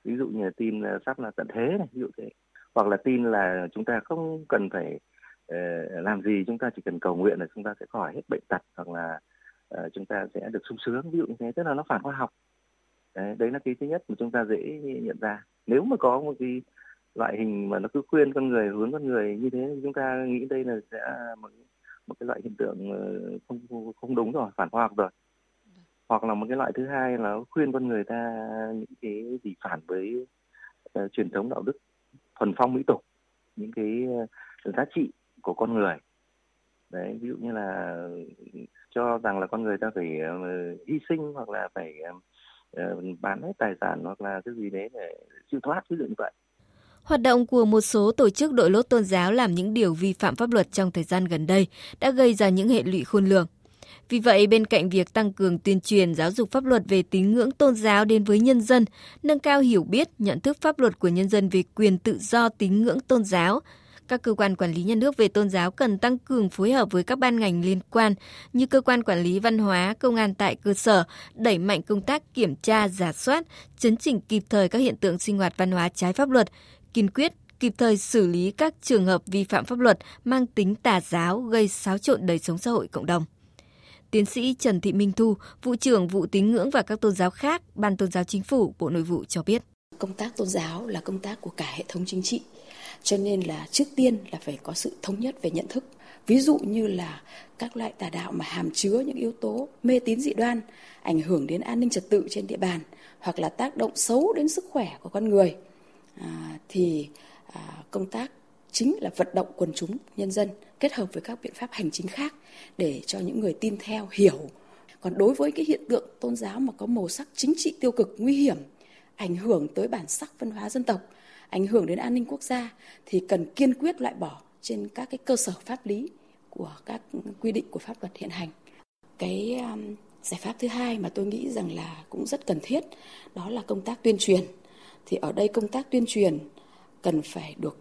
ví 0.04 0.16
dụ 0.16 0.26
như 0.26 0.44
là 0.44 0.50
tin 0.56 0.80
là 0.80 0.98
sắp 1.06 1.18
là 1.18 1.30
tận 1.36 1.46
thế 1.54 1.76
này 1.78 1.86
ví 1.92 2.00
dụ 2.00 2.08
thế 2.18 2.28
hoặc 2.74 2.86
là 2.86 2.96
tin 2.96 3.24
là 3.24 3.66
chúng 3.74 3.84
ta 3.84 4.00
không 4.04 4.44
cần 4.48 4.68
phải 4.72 5.00
Ờ, 5.48 5.56
làm 6.00 6.22
gì 6.22 6.44
chúng 6.46 6.58
ta 6.58 6.70
chỉ 6.76 6.82
cần 6.84 6.98
cầu 6.98 7.16
nguyện 7.16 7.40
là 7.40 7.46
chúng 7.54 7.64
ta 7.64 7.74
sẽ 7.80 7.86
khỏi 7.88 8.12
hết 8.14 8.22
bệnh 8.28 8.42
tật 8.48 8.62
hoặc 8.76 8.88
là 8.88 9.20
uh, 9.74 9.92
chúng 9.92 10.06
ta 10.06 10.26
sẽ 10.34 10.48
được 10.52 10.62
sung 10.68 10.78
sướng. 10.86 11.10
Ví 11.10 11.18
dụ 11.18 11.26
như 11.26 11.34
thế 11.38 11.52
tức 11.52 11.62
là 11.62 11.74
nó 11.74 11.82
phản 11.88 12.02
khoa 12.02 12.14
học. 12.14 12.30
Đấy, 13.14 13.36
đấy 13.38 13.50
là 13.50 13.58
cái 13.58 13.74
thứ 13.80 13.86
nhất 13.86 14.02
mà 14.08 14.14
chúng 14.18 14.30
ta 14.30 14.44
dễ 14.44 14.80
nhận 15.02 15.16
ra. 15.20 15.44
Nếu 15.66 15.84
mà 15.84 15.96
có 15.96 16.20
một 16.20 16.34
cái 16.38 16.62
loại 17.14 17.36
hình 17.38 17.70
mà 17.70 17.78
nó 17.78 17.88
cứ 17.92 18.02
khuyên 18.08 18.32
con 18.32 18.48
người 18.48 18.68
hướng 18.68 18.92
con 18.92 19.06
người 19.06 19.36
như 19.36 19.50
thế 19.50 19.72
thì 19.74 19.80
chúng 19.82 19.92
ta 19.92 20.24
nghĩ 20.28 20.46
đây 20.50 20.64
là 20.64 20.76
sẽ 20.90 21.00
một, 21.38 21.50
một 22.06 22.14
cái 22.20 22.26
loại 22.26 22.40
hiện 22.44 22.54
tượng 22.58 22.90
ờ, 22.90 23.38
không 23.48 23.92
không 24.00 24.14
đúng 24.14 24.32
rồi 24.32 24.50
phản 24.56 24.70
khoa 24.70 24.82
học 24.82 24.96
rồi. 24.96 25.10
Hoặc 26.08 26.24
là 26.24 26.34
một 26.34 26.46
cái 26.48 26.56
loại 26.56 26.72
thứ 26.74 26.86
hai 26.86 27.18
là 27.18 27.36
khuyên 27.50 27.72
con 27.72 27.88
người 27.88 28.04
ta 28.04 28.36
những 28.74 28.94
cái 29.02 29.38
gì 29.44 29.54
phản 29.64 29.80
với 29.86 30.26
uh, 30.98 31.12
truyền 31.12 31.30
thống 31.30 31.48
đạo 31.48 31.62
đức 31.62 31.76
thuần 32.38 32.52
phong 32.56 32.74
mỹ 32.74 32.82
tục 32.86 33.04
những 33.56 33.72
cái 33.72 34.06
uh, 34.08 34.30
giá 34.76 34.84
trị 34.94 35.10
của 35.48 35.54
con 35.54 35.74
người 35.74 35.94
đấy 36.90 37.18
ví 37.20 37.28
dụ 37.28 37.34
như 37.40 37.52
là 37.52 37.96
cho 38.94 39.18
rằng 39.18 39.38
là 39.38 39.46
con 39.46 39.62
người 39.62 39.76
ta 39.80 39.90
phải 39.94 40.04
uh, 40.04 40.88
hy 40.88 40.98
sinh 41.08 41.32
hoặc 41.34 41.48
là 41.48 41.68
phải 41.74 41.94
uh, 42.10 43.04
bán 43.20 43.42
hết 43.42 43.52
tài 43.58 43.74
sản 43.80 44.00
hoặc 44.04 44.20
là 44.20 44.40
cái 44.44 44.54
gì 44.54 44.70
đấy 44.70 44.88
để 44.92 45.14
siêu 45.50 45.60
thoát 45.62 45.82
ví 45.90 45.96
dụ 45.96 46.04
như 46.04 46.14
vậy. 46.18 46.32
Hoạt 47.02 47.20
động 47.20 47.46
của 47.46 47.64
một 47.64 47.80
số 47.80 48.12
tổ 48.12 48.30
chức 48.30 48.52
đội 48.52 48.70
lốt 48.70 48.88
tôn 48.88 49.04
giáo 49.04 49.32
làm 49.32 49.54
những 49.54 49.74
điều 49.74 49.94
vi 49.94 50.12
phạm 50.12 50.36
pháp 50.36 50.50
luật 50.52 50.72
trong 50.72 50.90
thời 50.90 51.04
gian 51.04 51.24
gần 51.24 51.46
đây 51.46 51.66
đã 52.00 52.10
gây 52.10 52.34
ra 52.34 52.48
những 52.48 52.68
hệ 52.68 52.82
lụy 52.82 53.04
khôn 53.04 53.24
lường. 53.24 53.46
Vì 54.08 54.20
vậy, 54.20 54.46
bên 54.46 54.64
cạnh 54.64 54.88
việc 54.88 55.12
tăng 55.12 55.32
cường 55.32 55.58
tuyên 55.58 55.80
truyền 55.80 56.14
giáo 56.14 56.30
dục 56.30 56.50
pháp 56.50 56.64
luật 56.64 56.82
về 56.88 57.02
tín 57.02 57.32
ngưỡng 57.32 57.50
tôn 57.50 57.74
giáo 57.74 58.04
đến 58.04 58.24
với 58.24 58.40
nhân 58.40 58.60
dân, 58.60 58.84
nâng 59.22 59.38
cao 59.38 59.60
hiểu 59.60 59.84
biết, 59.84 60.08
nhận 60.18 60.40
thức 60.40 60.56
pháp 60.60 60.78
luật 60.78 60.98
của 60.98 61.08
nhân 61.08 61.28
dân 61.28 61.48
về 61.48 61.62
quyền 61.74 61.98
tự 61.98 62.18
do 62.18 62.48
tín 62.48 62.82
ngưỡng 62.82 63.00
tôn 63.00 63.24
giáo, 63.24 63.60
các 64.08 64.22
cơ 64.22 64.34
quan 64.34 64.56
quản 64.56 64.72
lý 64.72 64.82
nhà 64.82 64.94
nước 64.94 65.16
về 65.16 65.28
tôn 65.28 65.50
giáo 65.50 65.70
cần 65.70 65.98
tăng 65.98 66.18
cường 66.18 66.48
phối 66.48 66.72
hợp 66.72 66.88
với 66.90 67.04
các 67.04 67.18
ban 67.18 67.40
ngành 67.40 67.64
liên 67.64 67.80
quan 67.90 68.14
như 68.52 68.66
cơ 68.66 68.80
quan 68.80 69.02
quản 69.02 69.22
lý 69.22 69.38
văn 69.38 69.58
hóa, 69.58 69.94
công 69.98 70.16
an 70.16 70.34
tại 70.34 70.54
cơ 70.54 70.74
sở, 70.74 71.04
đẩy 71.34 71.58
mạnh 71.58 71.82
công 71.82 72.02
tác 72.02 72.34
kiểm 72.34 72.56
tra, 72.56 72.88
giả 72.88 73.12
soát, 73.12 73.44
chấn 73.78 73.96
chỉnh 73.96 74.20
kịp 74.20 74.42
thời 74.50 74.68
các 74.68 74.78
hiện 74.78 74.96
tượng 74.96 75.18
sinh 75.18 75.38
hoạt 75.38 75.56
văn 75.56 75.70
hóa 75.70 75.88
trái 75.88 76.12
pháp 76.12 76.30
luật, 76.30 76.48
kiên 76.94 77.10
quyết 77.10 77.32
kịp 77.60 77.74
thời 77.78 77.96
xử 77.96 78.26
lý 78.26 78.50
các 78.50 78.74
trường 78.82 79.06
hợp 79.06 79.22
vi 79.26 79.44
phạm 79.44 79.64
pháp 79.64 79.78
luật 79.78 79.98
mang 80.24 80.46
tính 80.46 80.74
tà 80.74 81.00
giáo 81.00 81.40
gây 81.40 81.68
xáo 81.68 81.98
trộn 81.98 82.26
đời 82.26 82.38
sống 82.38 82.58
xã 82.58 82.70
hội 82.70 82.88
cộng 82.88 83.06
đồng. 83.06 83.24
Tiến 84.10 84.26
sĩ 84.26 84.54
Trần 84.54 84.80
Thị 84.80 84.92
Minh 84.92 85.12
Thu, 85.12 85.36
vụ 85.62 85.76
trưởng 85.76 86.08
vụ 86.08 86.26
tín 86.26 86.50
ngưỡng 86.50 86.70
và 86.70 86.82
các 86.82 87.00
tôn 87.00 87.12
giáo 87.12 87.30
khác, 87.30 87.62
Ban 87.74 87.96
tôn 87.96 88.10
giáo 88.10 88.24
chính 88.24 88.42
phủ, 88.42 88.74
Bộ 88.78 88.90
Nội 88.90 89.02
vụ 89.02 89.24
cho 89.24 89.42
biết. 89.42 89.62
Công 89.98 90.14
tác 90.14 90.36
tôn 90.36 90.48
giáo 90.48 90.86
là 90.86 91.00
công 91.00 91.18
tác 91.18 91.40
của 91.40 91.50
cả 91.50 91.72
hệ 91.74 91.84
thống 91.88 92.04
chính 92.06 92.22
trị 92.22 92.40
cho 93.02 93.16
nên 93.16 93.40
là 93.40 93.66
trước 93.70 93.84
tiên 93.96 94.18
là 94.32 94.38
phải 94.42 94.58
có 94.62 94.72
sự 94.72 94.92
thống 95.02 95.20
nhất 95.20 95.42
về 95.42 95.50
nhận 95.50 95.66
thức. 95.68 95.84
Ví 96.26 96.40
dụ 96.40 96.58
như 96.58 96.86
là 96.86 97.22
các 97.58 97.76
loại 97.76 97.92
tà 97.98 98.10
đạo 98.10 98.32
mà 98.32 98.44
hàm 98.44 98.70
chứa 98.70 99.00
những 99.00 99.16
yếu 99.16 99.32
tố 99.32 99.68
mê 99.82 99.98
tín 99.98 100.20
dị 100.20 100.34
đoan 100.34 100.60
ảnh 101.02 101.20
hưởng 101.20 101.46
đến 101.46 101.60
an 101.60 101.80
ninh 101.80 101.90
trật 101.90 102.10
tự 102.10 102.26
trên 102.30 102.46
địa 102.46 102.56
bàn 102.56 102.80
hoặc 103.18 103.38
là 103.38 103.48
tác 103.48 103.76
động 103.76 103.92
xấu 103.94 104.32
đến 104.32 104.48
sức 104.48 104.64
khỏe 104.70 104.96
của 105.02 105.08
con 105.08 105.28
người. 105.28 105.56
À, 106.20 106.58
thì 106.68 107.08
à, 107.52 107.60
công 107.90 108.06
tác 108.06 108.30
chính 108.72 108.96
là 109.00 109.10
vận 109.16 109.28
động 109.34 109.46
quần 109.56 109.72
chúng 109.74 109.96
nhân 110.16 110.30
dân 110.30 110.48
kết 110.80 110.92
hợp 110.92 111.08
với 111.12 111.20
các 111.20 111.38
biện 111.42 111.52
pháp 111.54 111.68
hành 111.72 111.90
chính 111.90 112.06
khác 112.06 112.34
để 112.78 113.00
cho 113.06 113.18
những 113.18 113.40
người 113.40 113.52
tin 113.52 113.76
theo 113.80 114.08
hiểu. 114.12 114.38
Còn 115.00 115.18
đối 115.18 115.34
với 115.34 115.52
cái 115.52 115.64
hiện 115.68 115.80
tượng 115.88 116.08
tôn 116.20 116.36
giáo 116.36 116.60
mà 116.60 116.72
có 116.76 116.86
màu 116.86 117.08
sắc 117.08 117.28
chính 117.34 117.54
trị 117.56 117.74
tiêu 117.80 117.92
cực 117.92 118.14
nguy 118.18 118.36
hiểm 118.36 118.56
ảnh 119.16 119.36
hưởng 119.36 119.68
tới 119.74 119.88
bản 119.88 120.08
sắc 120.08 120.30
văn 120.38 120.50
hóa 120.50 120.70
dân 120.70 120.84
tộc 120.84 121.00
ảnh 121.50 121.66
hưởng 121.66 121.86
đến 121.86 121.98
an 121.98 122.14
ninh 122.14 122.24
quốc 122.24 122.42
gia 122.42 122.74
thì 123.06 123.20
cần 123.28 123.46
kiên 123.56 123.74
quyết 123.74 124.00
loại 124.00 124.14
bỏ 124.14 124.40
trên 124.62 124.88
các 124.94 125.10
cái 125.10 125.18
cơ 125.18 125.36
sở 125.36 125.52
pháp 125.64 125.86
lý 125.86 126.10
của 126.50 126.72
các 126.86 127.00
quy 127.40 127.52
định 127.52 127.64
của 127.70 127.78
pháp 127.78 127.96
luật 128.00 128.16
hiện 128.16 128.30
hành. 128.30 128.48
Cái 129.18 129.60
um, 129.72 129.94
giải 130.22 130.40
pháp 130.42 130.54
thứ 130.58 130.68
hai 130.68 130.98
mà 130.98 131.08
tôi 131.08 131.26
nghĩ 131.26 131.48
rằng 131.48 131.72
là 131.72 132.04
cũng 132.10 132.26
rất 132.26 132.46
cần 132.46 132.58
thiết 132.62 132.84
đó 133.34 133.50
là 133.50 133.62
công 133.66 133.80
tác 133.80 134.02
tuyên 134.02 134.16
truyền. 134.18 134.40
Thì 135.06 135.16
ở 135.16 135.32
đây 135.32 135.48
công 135.48 135.68
tác 135.68 135.90
tuyên 135.90 136.04
truyền 136.06 136.38
cần 137.02 137.22
phải 137.22 137.54
được 137.58 137.78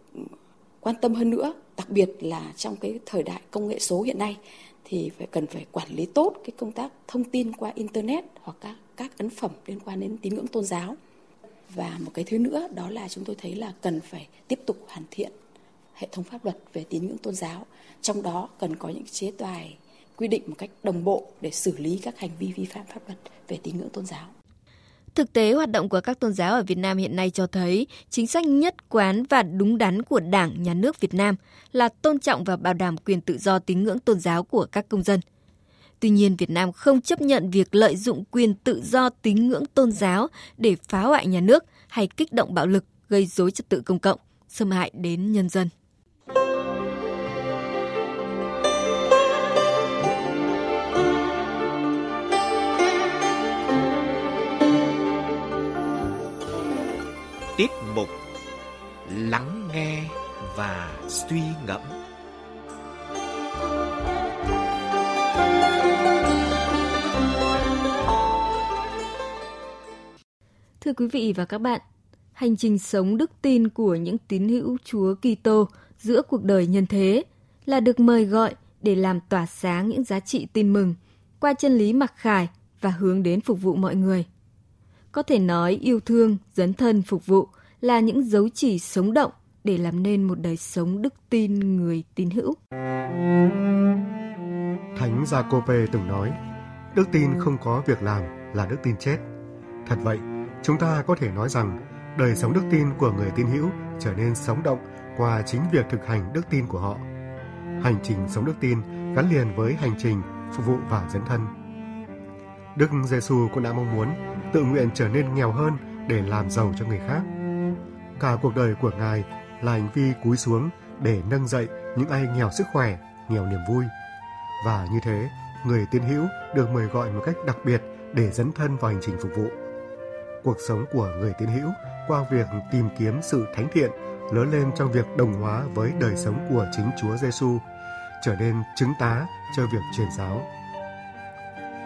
quan 0.81 0.95
tâm 1.01 1.13
hơn 1.13 1.29
nữa, 1.29 1.53
đặc 1.77 1.89
biệt 1.89 2.09
là 2.19 2.53
trong 2.57 2.75
cái 2.75 2.99
thời 3.05 3.23
đại 3.23 3.41
công 3.51 3.67
nghệ 3.67 3.79
số 3.79 4.01
hiện 4.01 4.19
nay 4.19 4.37
thì 4.85 5.11
phải 5.17 5.27
cần 5.31 5.47
phải 5.47 5.65
quản 5.71 5.87
lý 5.91 6.05
tốt 6.05 6.35
cái 6.43 6.51
công 6.57 6.71
tác 6.71 6.91
thông 7.07 7.23
tin 7.23 7.53
qua 7.53 7.71
internet 7.75 8.25
hoặc 8.41 8.57
các 8.61 8.75
các 8.95 9.17
ấn 9.17 9.29
phẩm 9.29 9.51
liên 9.65 9.79
quan 9.79 9.99
đến 9.99 10.17
tín 10.21 10.35
ngưỡng 10.35 10.47
tôn 10.47 10.63
giáo 10.63 10.95
và 11.75 11.97
một 11.99 12.11
cái 12.13 12.25
thứ 12.27 12.37
nữa 12.37 12.67
đó 12.75 12.89
là 12.89 13.07
chúng 13.07 13.25
tôi 13.25 13.35
thấy 13.41 13.55
là 13.55 13.73
cần 13.81 14.01
phải 14.01 14.27
tiếp 14.47 14.59
tục 14.65 14.77
hoàn 14.87 15.03
thiện 15.11 15.31
hệ 15.93 16.07
thống 16.11 16.23
pháp 16.23 16.45
luật 16.45 16.57
về 16.73 16.85
tín 16.89 17.07
ngưỡng 17.07 17.17
tôn 17.17 17.35
giáo 17.35 17.65
trong 18.01 18.21
đó 18.21 18.49
cần 18.59 18.75
có 18.75 18.89
những 18.89 19.05
chế 19.11 19.31
tài 19.37 19.77
quy 20.15 20.27
định 20.27 20.43
một 20.47 20.55
cách 20.57 20.69
đồng 20.83 21.03
bộ 21.03 21.27
để 21.41 21.51
xử 21.51 21.77
lý 21.77 21.99
các 22.03 22.19
hành 22.19 22.31
vi 22.39 22.53
vi 22.55 22.65
phạm 22.65 22.85
pháp 22.85 23.01
luật 23.07 23.19
về 23.47 23.59
tín 23.63 23.77
ngưỡng 23.77 23.89
tôn 23.89 24.05
giáo. 24.05 24.27
Thực 25.15 25.33
tế 25.33 25.53
hoạt 25.53 25.71
động 25.71 25.89
của 25.89 26.01
các 26.01 26.19
tôn 26.19 26.33
giáo 26.33 26.53
ở 26.53 26.63
Việt 26.67 26.77
Nam 26.77 26.97
hiện 26.97 27.15
nay 27.15 27.29
cho 27.29 27.47
thấy 27.47 27.87
chính 28.09 28.27
sách 28.27 28.45
nhất 28.45 28.89
quán 28.89 29.23
và 29.29 29.43
đúng 29.43 29.77
đắn 29.77 30.01
của 30.01 30.19
Đảng, 30.19 30.63
Nhà 30.63 30.73
nước 30.73 30.99
Việt 30.99 31.13
Nam 31.13 31.35
là 31.71 31.89
tôn 31.89 32.19
trọng 32.19 32.43
và 32.43 32.55
bảo 32.55 32.73
đảm 32.73 32.97
quyền 32.97 33.21
tự 33.21 33.37
do 33.37 33.59
tín 33.59 33.83
ngưỡng 33.83 33.99
tôn 33.99 34.19
giáo 34.19 34.43
của 34.43 34.67
các 34.71 34.89
công 34.89 35.03
dân. 35.03 35.19
Tuy 35.99 36.09
nhiên, 36.09 36.35
Việt 36.35 36.49
Nam 36.49 36.71
không 36.71 37.01
chấp 37.01 37.21
nhận 37.21 37.49
việc 37.49 37.75
lợi 37.75 37.95
dụng 37.95 38.23
quyền 38.31 38.55
tự 38.55 38.81
do 38.85 39.09
tín 39.09 39.47
ngưỡng 39.47 39.65
tôn 39.65 39.91
giáo 39.91 40.27
để 40.57 40.75
phá 40.87 41.01
hoại 41.01 41.27
nhà 41.27 41.39
nước 41.41 41.63
hay 41.87 42.07
kích 42.07 42.33
động 42.33 42.53
bạo 42.53 42.67
lực, 42.67 42.85
gây 43.09 43.25
dối 43.25 43.51
trật 43.51 43.69
tự 43.69 43.81
công 43.81 43.99
cộng, 43.99 44.19
xâm 44.47 44.71
hại 44.71 44.91
đến 44.93 45.31
nhân 45.31 45.49
dân. 45.49 45.69
Tiết 57.57 57.71
mục 57.95 58.07
Lắng 59.15 59.69
nghe 59.73 60.03
và 60.55 60.97
suy 61.07 61.41
ngẫm 61.67 61.81
Thưa 70.87 70.93
quý 70.93 71.07
vị 71.07 71.33
và 71.35 71.45
các 71.45 71.57
bạn, 71.57 71.81
hành 72.33 72.55
trình 72.55 72.79
sống 72.79 73.17
đức 73.17 73.31
tin 73.41 73.69
của 73.69 73.95
những 73.95 74.17
tín 74.17 74.49
hữu 74.49 74.77
Chúa 74.83 75.15
Kitô 75.15 75.67
giữa 75.99 76.21
cuộc 76.21 76.43
đời 76.43 76.67
nhân 76.67 76.85
thế 76.85 77.23
là 77.65 77.79
được 77.79 77.99
mời 77.99 78.25
gọi 78.25 78.55
để 78.81 78.95
làm 78.95 79.19
tỏa 79.29 79.45
sáng 79.45 79.89
những 79.89 80.03
giá 80.03 80.19
trị 80.19 80.47
tin 80.53 80.73
mừng 80.73 80.95
qua 81.39 81.53
chân 81.53 81.71
lý 81.71 81.93
mặc 81.93 82.13
khải 82.15 82.49
và 82.81 82.89
hướng 82.89 83.23
đến 83.23 83.41
phục 83.41 83.61
vụ 83.61 83.75
mọi 83.75 83.95
người. 83.95 84.25
Có 85.11 85.23
thể 85.23 85.39
nói 85.39 85.79
yêu 85.81 85.99
thương, 85.99 86.37
dấn 86.53 86.73
thân 86.73 87.01
phục 87.01 87.25
vụ 87.25 87.47
là 87.81 87.99
những 87.99 88.23
dấu 88.23 88.49
chỉ 88.49 88.79
sống 88.79 89.13
động 89.13 89.31
để 89.63 89.77
làm 89.77 90.03
nên 90.03 90.23
một 90.23 90.39
đời 90.39 90.57
sống 90.57 91.01
đức 91.01 91.13
tin 91.29 91.77
người 91.77 92.03
tín 92.15 92.29
hữu. 92.29 92.53
Thánh 94.97 95.25
Giacôbê 95.27 95.87
từng 95.91 96.07
nói, 96.07 96.31
đức 96.95 97.07
tin 97.11 97.39
không 97.39 97.57
có 97.63 97.83
việc 97.87 98.03
làm 98.03 98.21
là 98.53 98.65
đức 98.65 98.77
tin 98.83 98.95
chết. 98.99 99.17
Thật 99.87 99.97
vậy, 100.03 100.19
chúng 100.67 100.77
ta 100.77 101.03
có 101.07 101.15
thể 101.15 101.31
nói 101.31 101.49
rằng 101.49 101.79
đời 102.17 102.35
sống 102.35 102.53
đức 102.53 102.61
tin 102.71 102.93
của 102.97 103.11
người 103.11 103.31
tin 103.35 103.47
hữu 103.47 103.69
trở 103.99 104.13
nên 104.13 104.35
sống 104.35 104.63
động 104.63 104.79
qua 105.17 105.41
chính 105.41 105.61
việc 105.71 105.85
thực 105.89 106.05
hành 106.05 106.33
đức 106.33 106.41
tin 106.49 106.67
của 106.67 106.79
họ. 106.79 106.97
Hành 107.83 107.95
trình 108.03 108.17
sống 108.27 108.45
đức 108.45 108.53
tin 108.59 108.81
gắn 109.15 109.29
liền 109.29 109.55
với 109.55 109.73
hành 109.73 109.93
trình 109.97 110.21
phục 110.53 110.65
vụ 110.65 110.77
và 110.89 111.07
dấn 111.09 111.21
thân. 111.25 111.41
Đức 112.75 112.89
Giêsu 113.05 113.47
cũng 113.53 113.63
đã 113.63 113.73
mong 113.73 113.95
muốn 113.95 114.07
tự 114.53 114.63
nguyện 114.63 114.89
trở 114.93 115.07
nên 115.07 115.35
nghèo 115.35 115.51
hơn 115.51 115.73
để 116.09 116.21
làm 116.21 116.49
giàu 116.49 116.73
cho 116.79 116.85
người 116.85 117.01
khác. 117.07 117.21
Cả 118.19 118.37
cuộc 118.41 118.55
đời 118.55 118.75
của 118.81 118.91
Ngài 118.97 119.23
là 119.61 119.71
hành 119.71 119.89
vi 119.93 120.11
cúi 120.23 120.37
xuống 120.37 120.69
để 121.01 121.21
nâng 121.29 121.47
dậy 121.47 121.67
những 121.97 122.09
ai 122.09 122.27
nghèo 122.35 122.49
sức 122.51 122.67
khỏe, 122.73 122.97
nghèo 123.29 123.45
niềm 123.45 123.59
vui. 123.69 123.83
Và 124.65 124.87
như 124.91 124.99
thế, 125.03 125.29
người 125.65 125.85
tiên 125.91 126.03
hữu 126.03 126.25
được 126.55 126.69
mời 126.69 126.85
gọi 126.85 127.11
một 127.11 127.21
cách 127.25 127.35
đặc 127.47 127.57
biệt 127.65 127.81
để 128.13 128.31
dấn 128.31 128.51
thân 128.51 128.77
vào 128.77 128.91
hành 128.91 129.01
trình 129.01 129.15
phục 129.21 129.31
vụ. 129.37 129.66
Cuộc 130.47 130.57
sống 130.67 130.85
của 130.91 131.09
người 131.19 131.33
tín 131.33 131.49
hữu 131.49 131.71
qua 132.07 132.25
việc 132.31 132.47
tìm 132.71 132.89
kiếm 132.97 133.19
sự 133.21 133.47
thánh 133.55 133.67
thiện 133.73 133.91
lớn 134.31 134.51
lên 134.51 134.71
trong 134.75 134.91
việc 134.91 135.05
đồng 135.17 135.33
hóa 135.33 135.63
với 135.73 135.91
đời 135.99 136.15
sống 136.15 136.47
của 136.49 136.65
chính 136.71 136.89
Chúa 137.01 137.17
Giêsu, 137.17 137.57
trở 138.23 138.35
nên 138.39 138.55
chứng 138.75 138.93
tá 138.99 139.25
cho 139.57 139.63
việc 139.73 139.79
truyền 139.97 140.07
giáo. 140.17 140.41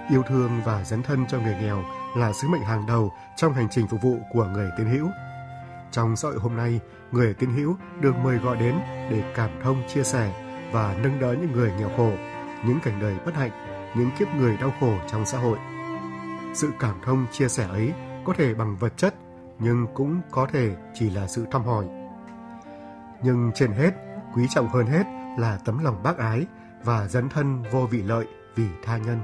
Yêu 0.10 0.24
thương 0.28 0.62
và 0.66 0.84
dấn 0.84 1.04
thân 1.04 1.26
cho 1.28 1.40
người 1.40 1.56
nghèo 1.62 1.84
là 2.16 2.34
sứ 2.34 2.48
mệnh 2.48 2.62
hàng 2.62 2.86
đầu 2.88 3.14
trong 3.36 3.54
hành 3.54 3.68
trình 3.72 3.88
phục 3.88 4.02
vụ 4.02 4.18
của 4.34 4.46
người 4.46 4.70
tín 4.78 4.88
hữu. 4.88 5.08
Trong 5.92 6.16
xã 6.16 6.28
hội 6.28 6.38
hôm 6.40 6.58
nay, 6.58 6.80
người 7.12 7.34
tín 7.34 7.50
hữu 7.50 7.76
được 8.00 8.16
mời 8.16 8.38
gọi 8.38 8.58
đến 8.58 8.76
để 9.12 9.24
cảm 9.36 9.50
thông 9.64 9.84
chia 9.88 10.04
sẻ 10.04 10.34
và 10.72 10.96
nâng 11.04 11.20
đỡ 11.20 11.34
những 11.34 11.52
người 11.52 11.72
nghèo 11.80 11.90
khổ, 11.98 12.12
những 12.66 12.80
cảnh 12.84 13.00
đời 13.02 13.16
bất 13.26 13.36
hạnh, 13.36 13.52
những 13.96 14.10
kiếp 14.20 14.28
người 14.36 14.58
đau 14.58 14.74
khổ 14.80 14.94
trong 15.12 15.26
xã 15.26 15.38
hội. 15.38 15.58
Sự 16.54 16.72
cảm 16.80 16.96
thông 17.06 17.26
chia 17.32 17.48
sẻ 17.48 17.68
ấy 17.68 17.94
có 18.26 18.34
thể 18.38 18.54
bằng 18.54 18.76
vật 18.76 18.94
chất, 18.98 19.16
nhưng 19.60 19.88
cũng 19.94 20.22
có 20.32 20.48
thể 20.52 20.76
chỉ 20.94 21.10
là 21.10 21.28
sự 21.28 21.46
thăm 21.52 21.64
hỏi. 21.64 21.86
Nhưng 23.24 23.52
trên 23.56 23.72
hết, 23.72 23.92
quý 24.36 24.48
trọng 24.50 24.68
hơn 24.68 24.86
hết 24.86 25.04
là 25.38 25.60
tấm 25.66 25.84
lòng 25.84 26.04
bác 26.04 26.18
ái 26.18 26.46
và 26.84 27.08
dấn 27.08 27.30
thân 27.30 27.64
vô 27.72 27.88
vị 27.92 28.02
lợi 28.02 28.26
vì 28.56 28.68
tha 28.84 28.98
nhân. 28.98 29.20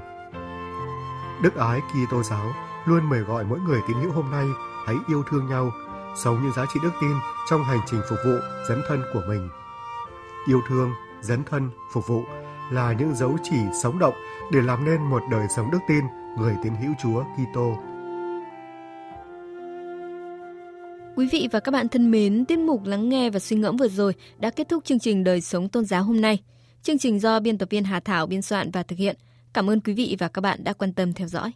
Đức 1.42 1.56
ái 1.56 1.80
Kitô 1.80 2.22
giáo 2.22 2.46
luôn 2.84 3.08
mời 3.08 3.20
gọi 3.20 3.44
mỗi 3.44 3.60
người 3.60 3.80
tín 3.88 3.96
hữu 3.96 4.12
hôm 4.12 4.30
nay 4.30 4.46
hãy 4.86 4.96
yêu 5.08 5.22
thương 5.30 5.46
nhau, 5.46 5.70
sống 6.16 6.42
những 6.42 6.52
giá 6.52 6.64
trị 6.74 6.80
đức 6.82 6.92
tin 7.00 7.16
trong 7.50 7.64
hành 7.64 7.80
trình 7.86 8.00
phục 8.10 8.18
vụ 8.24 8.34
dấn 8.68 8.82
thân 8.88 9.02
của 9.14 9.22
mình. 9.28 9.48
Yêu 10.46 10.60
thương, 10.68 10.92
dấn 11.20 11.44
thân, 11.44 11.70
phục 11.92 12.06
vụ 12.06 12.24
là 12.70 12.92
những 12.92 13.14
dấu 13.14 13.36
chỉ 13.42 13.56
sống 13.82 13.98
động 13.98 14.14
để 14.52 14.62
làm 14.62 14.84
nên 14.84 15.02
một 15.02 15.22
đời 15.30 15.46
sống 15.56 15.70
đức 15.70 15.78
tin 15.88 16.04
người 16.38 16.56
tín 16.62 16.72
hữu 16.74 16.92
Chúa 17.02 17.24
Kitô. 17.24 17.76
Quý 21.18 21.26
vị 21.32 21.48
và 21.52 21.60
các 21.60 21.72
bạn 21.72 21.88
thân 21.88 22.10
mến, 22.10 22.44
tiết 22.44 22.58
mục 22.58 22.84
lắng 22.84 23.08
nghe 23.08 23.30
và 23.30 23.38
suy 23.38 23.56
ngẫm 23.56 23.76
vừa 23.76 23.88
rồi 23.88 24.14
đã 24.38 24.50
kết 24.50 24.68
thúc 24.68 24.84
chương 24.84 24.98
trình 24.98 25.24
đời 25.24 25.40
sống 25.40 25.68
tôn 25.68 25.84
giáo 25.84 26.04
hôm 26.04 26.20
nay. 26.20 26.38
Chương 26.82 26.98
trình 26.98 27.20
do 27.20 27.40
biên 27.40 27.58
tập 27.58 27.70
viên 27.70 27.84
Hà 27.84 28.00
Thảo 28.00 28.26
biên 28.26 28.42
soạn 28.42 28.70
và 28.70 28.82
thực 28.82 28.98
hiện. 28.98 29.16
Cảm 29.54 29.70
ơn 29.70 29.80
quý 29.80 29.92
vị 29.92 30.16
và 30.18 30.28
các 30.28 30.40
bạn 30.40 30.64
đã 30.64 30.72
quan 30.72 30.92
tâm 30.92 31.12
theo 31.12 31.28
dõi. 31.28 31.52